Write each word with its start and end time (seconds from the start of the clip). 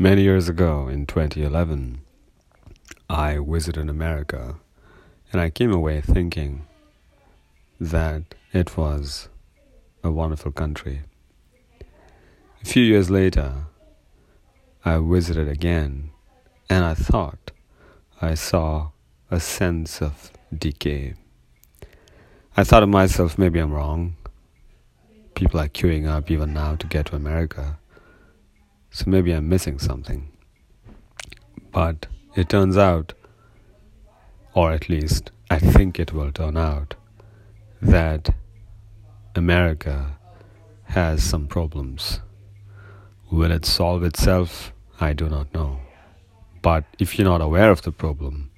Many 0.00 0.22
years 0.22 0.48
ago, 0.48 0.86
in 0.86 1.06
2011, 1.06 2.02
I 3.10 3.38
visited 3.44 3.90
America 3.90 4.54
and 5.32 5.40
I 5.40 5.50
came 5.50 5.72
away 5.72 6.00
thinking 6.00 6.68
that 7.80 8.36
it 8.52 8.76
was 8.76 9.28
a 10.04 10.12
wonderful 10.12 10.52
country. 10.52 11.00
A 12.62 12.64
few 12.64 12.84
years 12.84 13.10
later, 13.10 13.66
I 14.84 14.98
visited 14.98 15.48
again 15.48 16.10
and 16.70 16.84
I 16.84 16.94
thought 16.94 17.50
I 18.22 18.34
saw 18.34 18.90
a 19.32 19.40
sense 19.40 20.00
of 20.00 20.30
decay. 20.56 21.14
I 22.56 22.62
thought 22.62 22.80
to 22.80 22.86
myself, 22.86 23.36
maybe 23.36 23.58
I'm 23.58 23.72
wrong. 23.72 24.14
People 25.34 25.58
are 25.58 25.66
queuing 25.66 26.06
up 26.06 26.30
even 26.30 26.54
now 26.54 26.76
to 26.76 26.86
get 26.86 27.06
to 27.06 27.16
America. 27.16 27.80
So 28.90 29.04
maybe 29.06 29.32
I'm 29.32 29.48
missing 29.48 29.78
something. 29.78 30.30
But 31.72 32.06
it 32.34 32.48
turns 32.48 32.76
out, 32.76 33.12
or 34.54 34.72
at 34.72 34.88
least 34.88 35.30
I 35.50 35.58
think 35.58 35.98
it 35.98 36.12
will 36.12 36.32
turn 36.32 36.56
out, 36.56 36.94
that 37.80 38.34
America 39.34 40.18
has 40.84 41.22
some 41.22 41.46
problems. 41.46 42.20
Will 43.30 43.52
it 43.52 43.64
solve 43.64 44.02
itself? 44.02 44.72
I 45.00 45.12
do 45.12 45.28
not 45.28 45.52
know. 45.54 45.80
But 46.62 46.84
if 46.98 47.18
you're 47.18 47.28
not 47.28 47.40
aware 47.40 47.70
of 47.70 47.82
the 47.82 47.92
problem, 47.92 48.50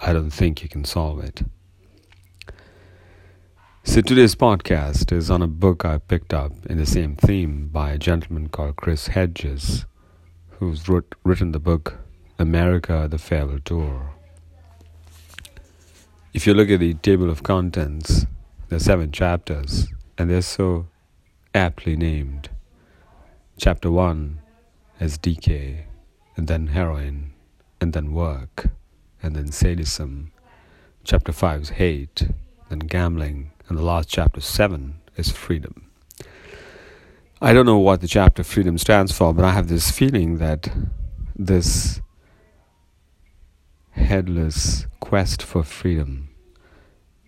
I 0.00 0.12
don't 0.12 0.30
think 0.30 0.62
you 0.62 0.68
can 0.68 0.84
solve 0.84 1.22
it. 1.22 1.42
So 3.88 4.02
today's 4.02 4.34
podcast 4.34 5.12
is 5.12 5.30
on 5.30 5.40
a 5.40 5.46
book 5.46 5.86
I 5.86 5.96
picked 5.96 6.34
up 6.34 6.52
in 6.66 6.76
the 6.76 6.84
same 6.84 7.16
theme 7.16 7.68
by 7.68 7.90
a 7.92 7.98
gentleman 7.98 8.50
called 8.50 8.76
Chris 8.76 9.06
Hedges, 9.08 9.86
who's 10.50 10.90
wrote, 10.90 11.14
written 11.24 11.52
the 11.52 11.58
book 11.58 11.96
America 12.38 13.08
the 13.10 13.16
Farewell 13.16 13.60
Tour. 13.64 14.10
If 16.34 16.46
you 16.46 16.52
look 16.52 16.68
at 16.68 16.80
the 16.80 16.94
table 16.94 17.30
of 17.30 17.42
contents, 17.42 18.26
there 18.68 18.76
are 18.76 18.78
seven 18.78 19.10
chapters, 19.10 19.88
and 20.18 20.28
they're 20.28 20.42
so 20.42 20.86
aptly 21.54 21.96
named. 21.96 22.50
Chapter 23.56 23.90
1 23.90 24.38
is 25.00 25.16
decay, 25.16 25.86
and 26.36 26.46
then 26.46 26.68
heroin, 26.68 27.32
and 27.80 27.94
then 27.94 28.12
work, 28.12 28.68
and 29.22 29.34
then 29.34 29.50
sadism. 29.50 30.30
Chapter 31.04 31.32
5 31.32 31.62
is 31.62 31.68
hate, 31.70 32.28
then 32.68 32.80
gambling, 32.80 33.50
and 33.68 33.76
the 33.76 33.82
last 33.82 34.08
chapter, 34.08 34.40
7, 34.40 34.94
is 35.16 35.30
freedom. 35.30 35.90
I 37.40 37.52
don't 37.52 37.66
know 37.66 37.78
what 37.78 38.00
the 38.00 38.08
chapter 38.08 38.42
freedom 38.42 38.78
stands 38.78 39.12
for, 39.12 39.32
but 39.34 39.44
I 39.44 39.52
have 39.52 39.68
this 39.68 39.90
feeling 39.90 40.38
that 40.38 40.68
this 41.36 42.00
headless 43.90 44.86
quest 45.00 45.42
for 45.42 45.62
freedom, 45.62 46.30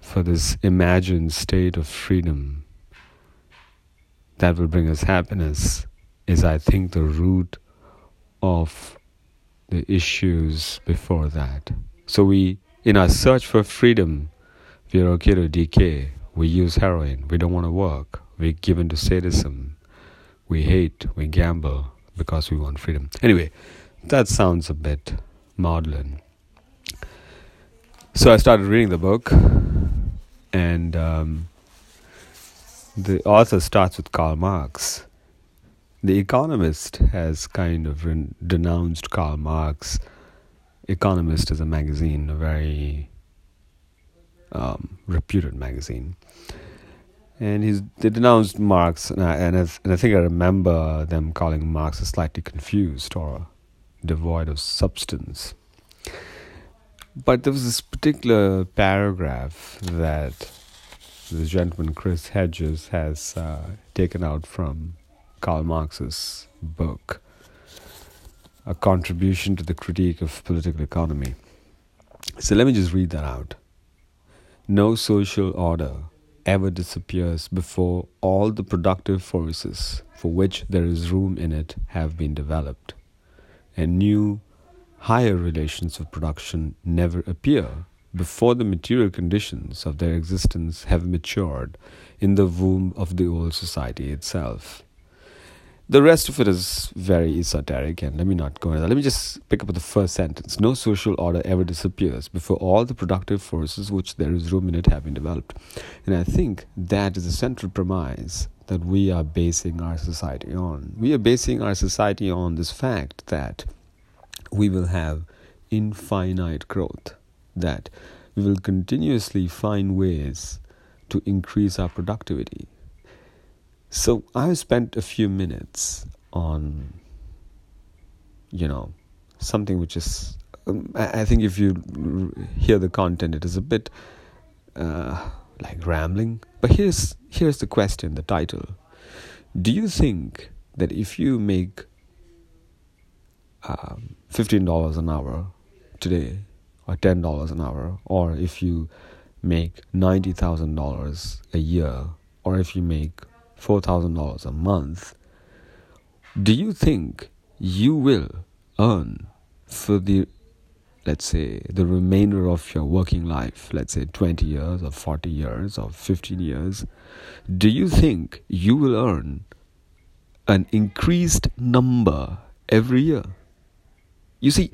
for 0.01 0.23
this 0.23 0.57
imagined 0.63 1.33
state 1.33 1.77
of 1.77 1.87
freedom 1.87 2.65
that 4.39 4.57
will 4.57 4.67
bring 4.67 4.89
us 4.89 5.03
happiness, 5.03 5.87
is, 6.27 6.43
I 6.43 6.59
think, 6.59 6.93
the 6.93 7.03
root 7.03 7.59
of 8.43 8.99
the 9.69 9.85
issues 9.93 10.81
before 10.87 11.29
that. 11.29 11.71
So, 12.07 12.25
we, 12.25 12.59
in 12.83 12.97
our 12.97 13.09
search 13.09 13.47
for 13.47 13.63
freedom, 13.63 14.31
we 14.93 15.03
are 15.03 15.09
okay 15.11 15.35
to 15.35 15.49
decay 15.49 16.13
we 16.35 16.47
use 16.47 16.77
heroin. 16.77 17.27
We 17.29 17.39
don't 17.39 17.53
want 17.53 17.67
to 17.67 17.71
work. 17.71 18.23
We're 18.39 18.53
given 18.53 18.89
to 18.91 18.97
sadism. 18.97 19.77
We 20.49 20.63
hate. 20.63 21.07
We 21.15 21.27
gamble 21.27 21.93
because 22.17 22.51
we 22.51 22.57
want 22.57 22.79
freedom. 22.79 23.11
Anyway, 23.23 23.51
that 24.05 24.29
sounds 24.29 24.71
a 24.71 24.75
bit 24.75 25.15
maudlin. 25.57 26.21
So 28.15 28.33
I 28.33 28.37
started 28.37 28.67
reading 28.67 28.89
the 28.89 28.99
book, 28.99 29.33
and 30.53 30.97
um, 30.97 31.49
the 32.97 33.23
author 33.25 33.61
starts 33.61 33.97
with 33.97 34.13
Karl 34.13 34.37
Marx. 34.37 35.07
The 36.03 36.19
Economist 36.19 36.97
has 36.97 37.47
kind 37.47 37.87
of 37.87 38.07
denounced 38.47 39.11
Karl 39.11 39.37
Marx. 39.37 39.99
Economist 40.89 41.51
is 41.51 41.61
a 41.61 41.67
magazine, 41.67 42.31
a 42.31 42.35
very 42.35 43.11
um, 44.53 44.99
reputed 45.07 45.55
magazine. 45.55 46.17
And 47.39 47.65
he's, 47.65 47.83
they 47.99 48.11
denounced 48.11 48.59
Marx, 48.59 49.11
and 49.11 49.23
I, 49.23 49.37
and, 49.37 49.57
and 49.57 49.93
I 49.93 49.97
think 49.97 50.15
I 50.15 50.19
remember 50.19 51.07
them 51.07 51.33
calling 51.33 51.73
Marx 51.73 51.99
slightly 51.99 52.43
confused 52.43 53.17
or 53.17 53.47
devoid 54.05 54.49
of 54.49 54.61
substance. 54.61 55.55
But 57.25 57.43
there 57.43 57.53
was 57.53 57.65
this 57.65 57.81
particular 57.81 58.65
paragraph 58.65 59.79
that 59.83 60.51
this 61.31 61.49
gentleman, 61.49 61.95
Chris 61.95 62.29
Hedges, 62.29 62.89
has 62.89 63.37
uh, 63.37 63.71
taken 63.95 64.23
out 64.23 64.47
from 64.47 64.95
Karl 65.41 65.65
Marx's 65.65 66.47
book, 66.63 67.23
A 68.67 68.75
Contribution 68.75 69.57
to 69.57 69.65
the 69.65 69.75
Critique 69.75 70.21
of 70.21 70.45
Political 70.45 70.83
Economy. 70.83 71.35
So 72.39 72.55
let 72.55 72.67
me 72.67 72.73
just 72.73 72.93
read 72.93 73.11
that 73.11 73.25
out. 73.25 73.55
No 74.71 74.95
social 74.95 75.51
order 75.57 76.05
ever 76.47 76.71
disappears 76.71 77.49
before 77.49 78.07
all 78.21 78.53
the 78.53 78.63
productive 78.63 79.21
forces 79.21 80.05
for 80.15 80.31
which 80.31 80.65
there 80.71 80.85
is 80.85 81.11
room 81.11 81.37
in 81.37 81.51
it 81.51 81.75
have 81.89 82.17
been 82.17 82.35
developed, 82.35 82.95
and 83.77 83.99
new, 83.99 84.41
higher 84.99 85.35
relations 85.35 85.99
of 85.99 86.13
production 86.13 86.77
never 86.85 87.25
appear 87.27 87.87
before 88.15 88.55
the 88.55 88.63
material 88.63 89.11
conditions 89.11 89.85
of 89.87 89.99
their 89.99 90.15
existence 90.15 90.85
have 90.85 91.05
matured 91.05 91.77
in 92.21 92.37
the 92.37 92.47
womb 92.47 92.95
of 92.97 93.17
the 93.17 93.27
old 93.27 93.55
society 93.55 94.13
itself. 94.13 94.85
The 95.91 96.03
rest 96.05 96.29
of 96.29 96.39
it 96.39 96.47
is 96.47 96.93
very 96.95 97.37
esoteric, 97.41 98.01
and 98.03 98.17
let 98.17 98.25
me 98.25 98.37
not 98.37 98.61
go 98.61 98.69
into 98.71 98.83
that. 98.83 98.87
Let 98.87 98.97
me 98.97 99.03
just 99.03 99.49
pick 99.49 99.61
up 99.61 99.75
the 99.75 99.81
first 99.81 100.15
sentence. 100.15 100.61
No 100.61 100.75
social 100.75 101.17
order 101.19 101.43
ever 101.45 101.65
disappears 101.65 102.29
before 102.29 102.59
all 102.59 102.85
the 102.85 102.95
productive 102.95 103.43
forces 103.43 103.91
which 103.91 104.15
there 104.15 104.33
is 104.33 104.53
room 104.53 104.69
in 104.69 104.77
it 104.77 104.87
have 104.87 105.03
been 105.03 105.15
developed. 105.15 105.57
And 106.07 106.15
I 106.15 106.23
think 106.23 106.67
that 106.77 107.17
is 107.17 107.25
the 107.25 107.33
central 107.33 107.73
premise 107.73 108.47
that 108.69 108.85
we 108.85 109.11
are 109.11 109.25
basing 109.25 109.81
our 109.81 109.99
society 109.99 110.55
on. 110.55 110.95
We 110.97 111.13
are 111.13 111.19
basing 111.19 111.61
our 111.61 111.75
society 111.75 112.31
on 112.31 112.55
this 112.55 112.71
fact 112.71 113.27
that 113.27 113.65
we 114.53 114.69
will 114.69 114.87
have 114.87 115.25
infinite 115.73 116.69
growth, 116.69 117.17
that 117.57 117.91
we 118.37 118.45
will 118.45 118.61
continuously 118.61 119.49
find 119.49 119.97
ways 119.97 120.61
to 121.09 121.21
increase 121.27 121.81
our 121.81 121.89
productivity 121.89 122.69
so 123.91 124.23
I've 124.35 124.57
spent 124.57 124.97
a 124.97 125.03
few 125.03 125.29
minutes 125.29 126.07
on, 126.33 126.95
you 128.51 128.69
know, 128.69 128.93
something 129.39 129.81
which 129.81 129.97
is, 129.97 130.39
um, 130.69 130.93
I, 130.95 131.23
I, 131.23 131.25
think 131.25 131.43
if 131.43 131.59
you 131.59 132.33
hear 132.57 132.79
the 132.79 132.89
content, 132.89 133.35
it 133.35 133.45
is 133.45 133.57
a 133.57 133.61
bit 133.61 133.91
uh, 134.77 135.31
like 135.61 135.85
rambling. 135.85 136.41
But 136.61 136.73
here's 136.73 137.17
here's 137.31 137.59
the 137.59 137.67
question, 137.67 138.15
the 138.15 138.23
title. 138.23 138.65
Do 139.61 139.73
you 139.73 139.89
think 139.89 140.51
that 140.77 140.93
if 140.93 141.19
you 141.19 141.41
make 141.41 141.87
um, 143.65 144.15
fifteen 144.29 144.65
dollars 144.65 144.97
an 144.97 145.09
hour 145.09 145.47
today, 145.99 146.39
or 146.87 146.95
ten 146.95 147.23
dollars 147.23 147.51
an 147.51 147.61
hour, 147.61 147.99
or 148.05 148.37
if 148.37 148.63
you 148.63 148.89
make 149.43 149.81
ninety 149.93 150.33
thousand 150.33 150.77
dollars 150.77 151.43
a 151.53 151.59
year, 151.59 152.05
or 152.45 152.59
if 152.59 152.77
you 152.77 152.83
make 152.83 153.23
$4,000 153.61 154.47
a 154.47 154.51
month, 154.51 155.15
do 156.41 156.53
you 156.53 156.73
think 156.73 157.31
you 157.59 157.95
will 157.95 158.29
earn 158.79 159.27
for 159.67 159.99
the, 159.99 160.27
let's 161.07 161.25
say, 161.25 161.61
the 161.69 161.87
remainder 161.87 162.49
of 162.49 162.75
your 162.75 162.85
working 162.85 163.25
life, 163.25 163.71
let's 163.73 163.93
say 163.93 164.07
20 164.07 164.47
years 164.47 164.83
or 164.83 164.91
40 164.91 165.29
years 165.29 165.79
or 165.79 165.91
15 165.91 166.41
years, 166.41 166.87
do 167.57 167.69
you 167.69 167.89
think 167.89 168.43
you 168.49 168.77
will 168.77 168.97
earn 168.97 169.45
an 170.49 170.67
increased 170.73 171.49
number 171.59 172.39
every 172.69 173.03
year? 173.03 173.25
You 174.41 174.51
see, 174.51 174.71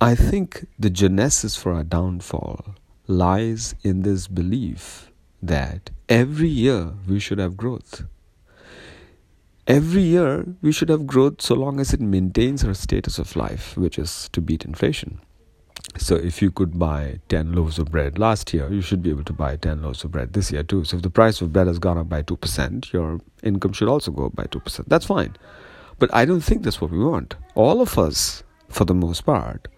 I 0.00 0.14
think 0.14 0.66
the 0.78 0.90
genesis 0.90 1.56
for 1.56 1.72
our 1.72 1.84
downfall 1.84 2.74
lies 3.06 3.74
in 3.82 4.02
this 4.02 4.26
belief 4.26 5.12
that 5.42 5.90
every 6.08 6.48
year 6.48 6.94
we 7.06 7.20
should 7.20 7.38
have 7.38 7.56
growth 7.56 8.04
every 9.66 10.02
year 10.02 10.46
we 10.62 10.72
should 10.72 10.88
have 10.88 11.06
growth 11.06 11.40
so 11.40 11.54
long 11.54 11.80
as 11.80 11.92
it 11.92 12.00
maintains 12.00 12.64
our 12.64 12.74
status 12.74 13.18
of 13.18 13.36
life, 13.36 13.76
which 13.76 13.98
is 13.98 14.28
to 14.32 14.40
beat 14.40 14.64
inflation. 14.64 15.20
So 15.96 16.16
if 16.16 16.42
you 16.42 16.50
could 16.50 16.78
buy 16.78 17.20
10 17.28 17.52
loaves 17.52 17.78
of 17.78 17.90
bread 17.90 18.18
last 18.18 18.52
year, 18.52 18.72
you 18.72 18.80
should 18.80 19.02
be 19.02 19.10
able 19.10 19.24
to 19.24 19.32
buy 19.32 19.56
10 19.56 19.82
loaves 19.82 20.02
of 20.02 20.10
bread 20.10 20.32
this 20.32 20.50
year 20.50 20.62
too. 20.62 20.84
So 20.84 20.96
if 20.96 21.02
the 21.02 21.10
price 21.10 21.40
of 21.40 21.52
bread 21.52 21.66
has 21.66 21.78
gone 21.78 21.98
up 21.98 22.08
by 22.08 22.22
2%, 22.22 22.92
your 22.92 23.20
income 23.42 23.72
should 23.72 23.88
also 23.88 24.10
go 24.10 24.26
up 24.26 24.34
by 24.34 24.44
2%. 24.44 24.86
That's 24.86 25.06
fine. 25.06 25.36
But 25.98 26.12
I 26.12 26.24
don't 26.24 26.40
think 26.40 26.62
that's 26.62 26.80
what 26.80 26.90
we 26.90 26.98
want. 26.98 27.36
All 27.54 27.80
of 27.80 27.98
us, 27.98 28.42
for 28.68 28.84
the 28.84 28.94
most 28.94 29.24
part, 29.24 29.68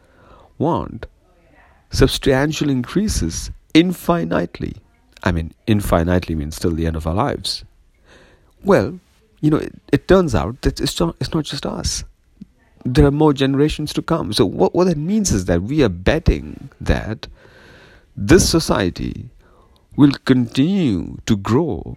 want 0.59 1.07
substantial 1.91 2.71
increases 2.71 3.51
infinitely. 3.75 4.77
I 5.23 5.33
mean, 5.33 5.53
infinitely 5.67 6.35
means 6.35 6.59
till 6.59 6.71
the 6.71 6.87
end 6.87 6.97
of 6.97 7.07
our 7.07 7.15
lives. 7.15 7.65
Well, 8.65 9.01
you 9.47 9.51
know, 9.51 9.59
it, 9.59 9.73
it 9.93 10.09
turns 10.09 10.35
out 10.35 10.61
that 10.63 10.81
it's 10.81 10.99
not, 10.99 11.15
it's 11.21 11.33
not 11.33 11.45
just 11.45 11.65
us. 11.65 12.03
There 12.85 13.07
are 13.07 13.13
more 13.13 13.33
generations 13.33 13.93
to 13.93 14.03
come. 14.03 14.33
So, 14.33 14.45
what, 14.45 14.75
what 14.75 14.89
that 14.89 14.97
means 14.99 15.31
is 15.31 15.45
that 15.45 15.63
we 15.63 15.85
are 15.85 15.89
betting 15.89 16.69
that 16.81 17.29
this 18.17 18.51
society 18.51 19.29
will 19.97 20.11
continue 20.25 21.19
to 21.27 21.37
grow 21.37 21.97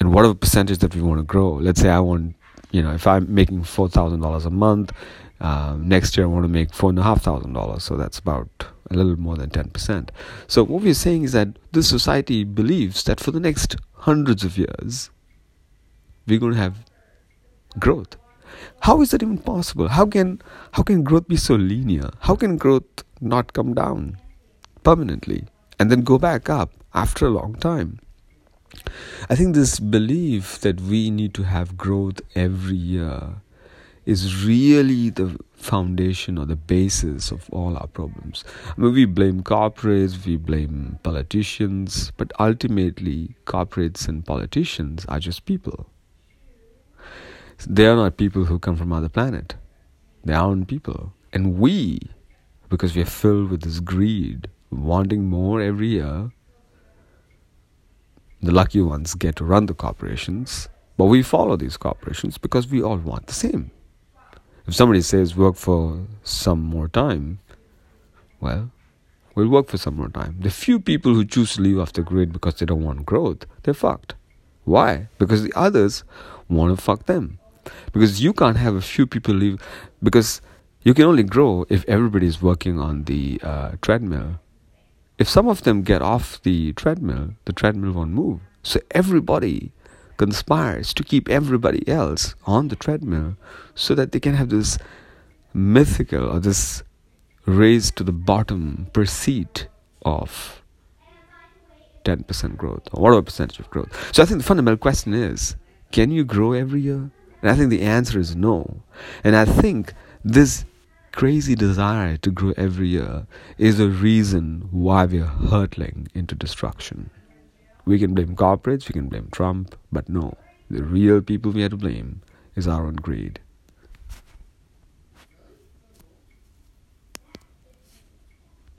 in 0.00 0.10
whatever 0.10 0.34
percentage 0.34 0.78
that 0.78 0.96
we 0.96 1.02
want 1.02 1.20
to 1.20 1.24
grow. 1.24 1.52
Let's 1.52 1.80
say 1.80 1.88
I 1.88 2.00
want, 2.00 2.34
you 2.72 2.82
know, 2.82 2.92
if 2.92 3.06
I'm 3.06 3.32
making 3.32 3.62
four 3.62 3.88
thousand 3.88 4.18
dollars 4.20 4.44
a 4.44 4.50
month, 4.50 4.92
uh, 5.40 5.76
next 5.78 6.16
year 6.16 6.26
I 6.26 6.30
want 6.30 6.42
to 6.42 6.48
make 6.48 6.74
four 6.74 6.90
and 6.90 6.98
a 6.98 7.04
half 7.04 7.22
thousand 7.22 7.52
dollars. 7.52 7.84
So 7.84 7.96
that's 7.96 8.18
about 8.18 8.48
a 8.90 8.94
little 8.94 9.16
more 9.16 9.36
than 9.36 9.50
ten 9.50 9.68
percent. 9.68 10.10
So 10.48 10.64
what 10.64 10.82
we're 10.82 10.94
saying 10.94 11.22
is 11.22 11.32
that 11.32 11.48
this 11.70 11.88
society 11.88 12.42
believes 12.42 13.04
that 13.04 13.20
for 13.20 13.30
the 13.30 13.38
next 13.38 13.76
hundreds 13.98 14.42
of 14.42 14.58
years, 14.58 15.10
we're 16.26 16.38
going 16.38 16.54
to 16.54 16.58
have 16.58 16.84
growth. 17.78 18.16
How 18.80 19.00
is 19.00 19.10
that 19.10 19.22
even 19.22 19.38
possible? 19.38 19.88
How 19.88 20.06
can 20.06 20.40
how 20.72 20.82
can 20.82 21.02
growth 21.02 21.28
be 21.28 21.36
so 21.36 21.54
linear? 21.54 22.10
How 22.20 22.36
can 22.36 22.56
growth 22.56 23.04
not 23.20 23.52
come 23.52 23.74
down 23.74 24.18
permanently 24.82 25.44
and 25.78 25.90
then 25.90 26.02
go 26.02 26.18
back 26.18 26.50
up 26.50 26.70
after 26.94 27.26
a 27.26 27.30
long 27.30 27.54
time? 27.54 28.00
I 29.28 29.36
think 29.36 29.54
this 29.54 29.80
belief 29.80 30.60
that 30.60 30.80
we 30.80 31.10
need 31.10 31.34
to 31.34 31.44
have 31.44 31.76
growth 31.76 32.20
every 32.34 32.76
year 32.76 33.42
is 34.04 34.44
really 34.44 35.10
the 35.10 35.38
foundation 35.52 36.38
or 36.38 36.44
the 36.44 36.56
basis 36.56 37.30
of 37.30 37.48
all 37.50 37.76
our 37.76 37.86
problems. 37.86 38.44
I 38.66 38.80
mean, 38.80 38.92
we 38.92 39.04
blame 39.04 39.42
corporates, 39.42 40.26
we 40.26 40.36
blame 40.36 40.98
politicians, 41.02 42.10
but 42.16 42.32
ultimately, 42.40 43.36
corporates 43.46 44.08
and 44.08 44.26
politicians 44.26 45.04
are 45.06 45.20
just 45.20 45.44
people. 45.44 45.86
They 47.68 47.86
are 47.86 47.96
not 47.96 48.16
people 48.16 48.44
who 48.44 48.58
come 48.58 48.76
from 48.76 48.92
other 48.92 49.08
planet. 49.08 49.54
They 50.24 50.32
are 50.32 50.44
own 50.44 50.66
people. 50.66 51.12
And 51.32 51.58
we, 51.58 52.00
because 52.68 52.94
we 52.94 53.02
are 53.02 53.06
filled 53.06 53.50
with 53.50 53.62
this 53.62 53.80
greed, 53.80 54.48
wanting 54.70 55.28
more 55.28 55.60
every 55.60 55.88
year, 55.88 56.30
the 58.40 58.52
lucky 58.52 58.80
ones 58.80 59.14
get 59.14 59.36
to 59.36 59.44
run 59.44 59.66
the 59.66 59.74
corporations, 59.74 60.68
but 60.96 61.04
we 61.04 61.22
follow 61.22 61.56
these 61.56 61.76
corporations 61.76 62.38
because 62.38 62.66
we 62.66 62.82
all 62.82 62.96
want 62.98 63.26
the 63.26 63.32
same. 63.32 63.70
If 64.66 64.74
somebody 64.74 65.00
says 65.02 65.36
work 65.36 65.56
for 65.56 66.06
some 66.22 66.60
more 66.60 66.88
time, 66.88 67.40
well, 68.40 68.70
we'll 69.34 69.48
work 69.48 69.68
for 69.68 69.78
some 69.78 69.96
more 69.96 70.08
time. 70.08 70.36
The 70.40 70.50
few 70.50 70.80
people 70.80 71.14
who 71.14 71.24
choose 71.24 71.54
to 71.54 71.62
leave 71.62 71.78
off 71.78 71.92
the 71.92 72.02
grid 72.02 72.32
because 72.32 72.56
they 72.56 72.66
don't 72.66 72.84
want 72.84 73.06
growth, 73.06 73.46
they're 73.62 73.74
fucked. 73.74 74.14
Why? 74.64 75.08
Because 75.18 75.42
the 75.42 75.52
others 75.54 76.04
want 76.48 76.76
to 76.76 76.82
fuck 76.82 77.06
them. 77.06 77.38
Because 77.92 78.22
you 78.22 78.32
can't 78.32 78.56
have 78.56 78.74
a 78.74 78.80
few 78.80 79.06
people 79.06 79.34
leave, 79.34 79.60
because 80.02 80.40
you 80.82 80.94
can 80.94 81.04
only 81.04 81.22
grow 81.22 81.64
if 81.68 81.84
everybody 81.88 82.26
is 82.26 82.42
working 82.42 82.78
on 82.78 83.04
the 83.04 83.40
uh, 83.42 83.72
treadmill. 83.80 84.40
If 85.18 85.28
some 85.28 85.48
of 85.48 85.62
them 85.62 85.82
get 85.82 86.02
off 86.02 86.42
the 86.42 86.72
treadmill, 86.72 87.34
the 87.44 87.52
treadmill 87.52 87.92
won't 87.92 88.10
move. 88.10 88.40
So 88.62 88.80
everybody 88.90 89.72
conspires 90.16 90.92
to 90.94 91.04
keep 91.04 91.28
everybody 91.28 91.86
else 91.88 92.34
on 92.46 92.68
the 92.68 92.76
treadmill 92.76 93.36
so 93.74 93.94
that 93.94 94.12
they 94.12 94.20
can 94.20 94.34
have 94.34 94.48
this 94.48 94.78
mythical 95.54 96.28
or 96.28 96.40
this 96.40 96.82
raised 97.46 97.96
to 97.96 98.04
the 98.04 98.12
bottom 98.12 98.88
pursuit 98.92 99.66
of 100.04 100.62
10% 102.04 102.56
growth 102.56 102.88
or 102.92 103.02
whatever 103.02 103.22
percentage 103.22 103.58
of 103.58 103.70
growth. 103.70 103.90
So 104.14 104.22
I 104.22 104.26
think 104.26 104.38
the 104.38 104.46
fundamental 104.46 104.78
question 104.78 105.14
is 105.14 105.56
can 105.92 106.10
you 106.10 106.24
grow 106.24 106.52
every 106.52 106.80
year? 106.80 107.10
And 107.42 107.50
I 107.50 107.54
think 107.54 107.70
the 107.70 107.82
answer 107.82 108.18
is 108.18 108.36
no. 108.36 108.82
And 109.24 109.34
I 109.34 109.44
think 109.44 109.92
this 110.24 110.64
crazy 111.10 111.54
desire 111.54 112.16
to 112.16 112.30
grow 112.30 112.54
every 112.56 112.88
year 112.88 113.26
is 113.58 113.78
the 113.78 113.88
reason 113.88 114.68
why 114.70 115.04
we 115.04 115.20
are 115.20 115.26
hurtling 115.26 116.08
into 116.14 116.34
destruction. 116.34 117.10
We 117.84 117.98
can 117.98 118.14
blame 118.14 118.36
corporates, 118.36 118.88
we 118.88 118.92
can 118.92 119.08
blame 119.08 119.28
Trump, 119.32 119.74
but 119.90 120.08
no, 120.08 120.36
the 120.70 120.84
real 120.84 121.20
people 121.20 121.52
we 121.52 121.62
have 121.62 121.72
to 121.72 121.76
blame 121.76 122.22
is 122.54 122.68
our 122.68 122.86
own 122.86 122.96
greed. 122.96 123.40